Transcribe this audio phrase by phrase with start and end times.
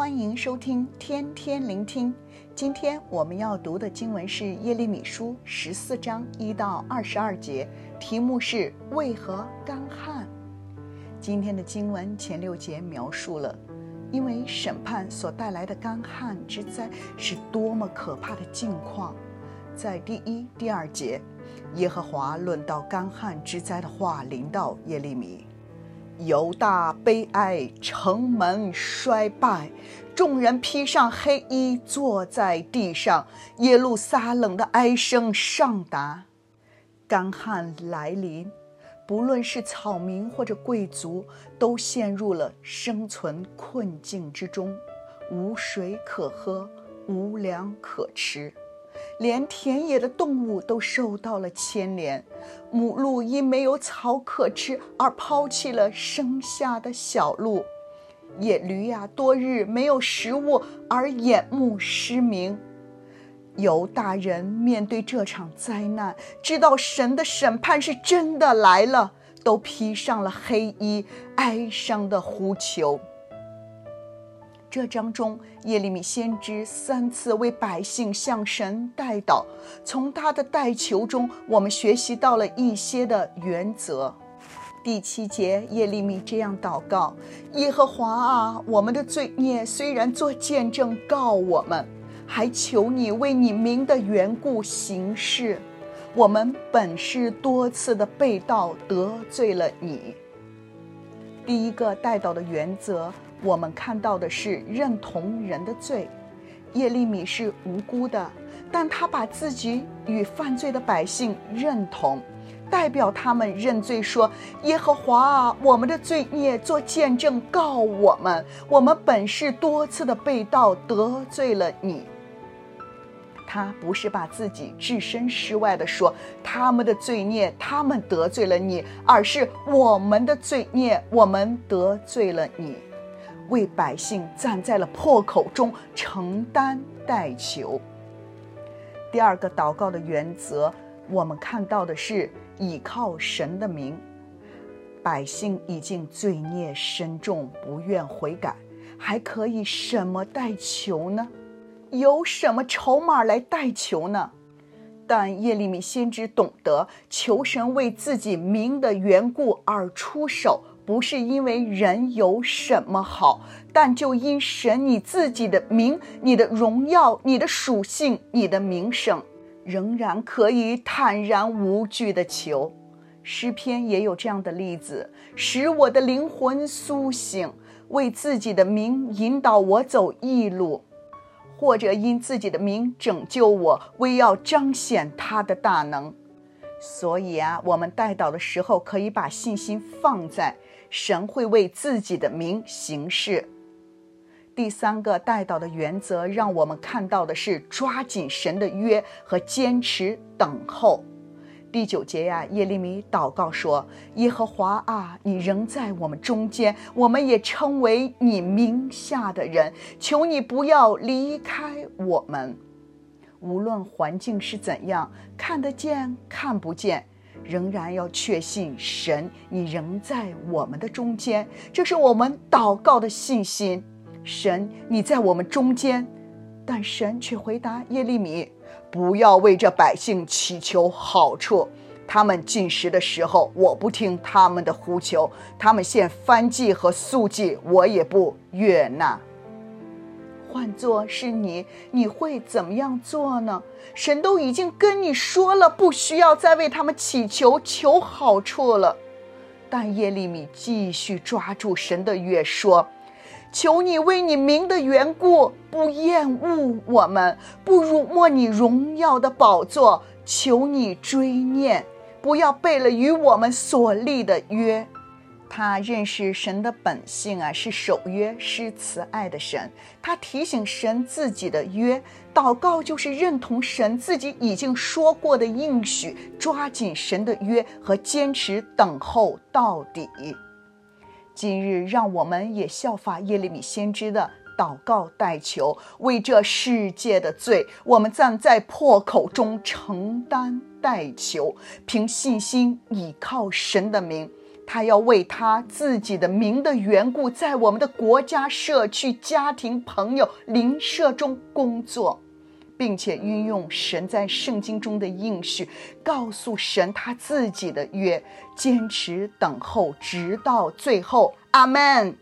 [0.00, 2.14] 欢迎收听天天聆听。
[2.54, 7.68] 今天我们要读的经文是耶利米书十四章一到二十二节，
[8.00, 10.26] 题目是为何干旱。
[11.20, 13.54] 今天的经文前六节描述了，
[14.10, 19.14] 因为审判所带来的干旱之灾是多么可怕的境况。
[19.76, 21.20] 在第一、第二节，
[21.74, 25.46] 耶和华论到干旱之灾的话临到耶利米。
[26.26, 29.70] 犹大悲哀，城门衰败，
[30.14, 33.26] 众人披上黑衣坐在地上。
[33.58, 36.24] 耶路撒冷的哀声上达，
[37.08, 38.50] 干旱来临，
[39.06, 41.24] 不论是草民或者贵族，
[41.58, 44.76] 都陷入了生存困境之中，
[45.30, 46.68] 无水可喝，
[47.06, 48.52] 无粮可吃。
[49.18, 52.24] 连田野的动物都受到了牵连，
[52.70, 57.64] 母鹿因没有草可吃而抛弃了生下的小鹿，
[58.38, 62.58] 野驴呀多日没有食物而眼目失明。
[63.56, 69.12] 犹大人面对这场灾难，知道神的审判是真的来了，
[69.44, 71.04] 都披上了黑衣，
[71.36, 72.98] 哀伤的呼求。
[74.70, 79.44] 这章中，耶利米先知三次为百姓向神代祷。
[79.84, 84.14] 从他的代求中，我们学习到了一些的原则。
[84.84, 87.12] 第七节，耶利米这样祷告
[87.54, 91.84] ：“耶和华啊，我们的罪孽虽然作见证告我们，
[92.24, 95.60] 还求你为你名的缘故行事。
[96.14, 100.14] 我们本是多次的被道得罪了你。”
[101.44, 103.12] 第一个代祷的原则。
[103.42, 106.08] 我们看到的是认同人的罪，
[106.74, 108.30] 耶利米是无辜的，
[108.70, 112.20] 但他把自己与犯罪的百姓认同，
[112.70, 114.30] 代表他们认罪，说
[114.64, 122.04] ：“耶和华啊，我们的罪孽做见证告我们，我们本是多次的被盗得罪了你。”
[123.52, 132.76] 他不是把自己置身事外的说他们的罪孽，他们得罪了你，而是我们的罪孽，我们得罪了你。
[133.50, 137.78] 为百姓站在了破口中承担代求。
[139.12, 140.72] 第二个祷告的原则，
[141.10, 143.98] 我们看到的是倚靠神的名。
[145.02, 148.54] 百姓已经罪孽深重，不愿悔改，
[148.96, 151.26] 还可以什么代求呢？
[151.90, 154.30] 有什么筹码来代求呢？
[155.06, 160.62] 但耶利米先知懂得求神为自己名的缘故而出手。
[160.90, 163.42] 不是因为人有什么好，
[163.72, 169.22] 但就因神你自己的名、你的荣耀、你的属性、你的名声，
[169.62, 172.72] 仍然可以坦然无惧地求。
[173.22, 177.52] 诗篇也有这样的例子，使我的灵魂苏醒，
[177.90, 180.82] 为自己的名引导我走义路，
[181.56, 186.12] 或者因自己的名拯救我，为要彰显他的大能。
[186.80, 190.56] 所以啊，我们代祷的时候，可以把信心放在。
[190.88, 193.48] 神会为自己的名行事。
[194.56, 201.04] 第三个代祷的原则，让我们看到的是抓紧神的约和坚持等候。
[201.70, 203.86] 第九节呀，耶利米祷告说
[204.16, 212.58] ：“耶和华啊，你仍在我们中间，我们也称为你名下的人，求你不要离开我们。
[213.40, 217.04] 无论环境是怎样，看得见看不见。”
[217.42, 223.82] 仍然要确信神，你仍在我们的中间，这是我们祷告的信心。
[224.22, 226.06] 神，你在我们中间，
[226.66, 228.52] 但神却回答耶利米：
[228.90, 231.66] 不要为这百姓祈求好处。
[232.06, 239.18] 他们进食的时候，我不听他们的呼求；他们献燔祭和素祭，我也不悦纳。
[240.52, 243.62] 换作是你，你会怎么样做呢？
[243.94, 248.96] 神都已经跟你说了，不需要再为他们祈求求好处了。
[249.68, 252.88] 但耶利米继续抓住神的约，说
[253.52, 260.02] ：“求你为你名的缘故，不厌恶我们，不辱没你荣耀的宝座。
[260.24, 261.84] 求你追念，
[262.20, 264.86] 不要背了与我们所立的约。”
[265.50, 269.68] 他认识神的本性啊，是守约、施慈爱的神。
[270.00, 272.00] 他提醒神自己的约，
[272.32, 280.08] 祷告就是认同神自己已经说过的应许，抓紧神的约和坚持等候到底。
[281.34, 291.56] 今日，让我们也效法耶利米先知的祷告代求，为这世界的罪，我们站在破口中承担代求，
[291.86, 294.30] 凭信心倚靠神的名。
[294.72, 302.22] 他要为他自己的名的缘故，在我们的国家、社区、家庭、朋友、邻舍中工作，
[302.76, 305.68] 并且运用神在圣经中的应许，
[306.04, 308.22] 告诉神他自己的约，
[308.54, 311.34] 坚持等候，直到最后。
[311.50, 312.16] 阿门。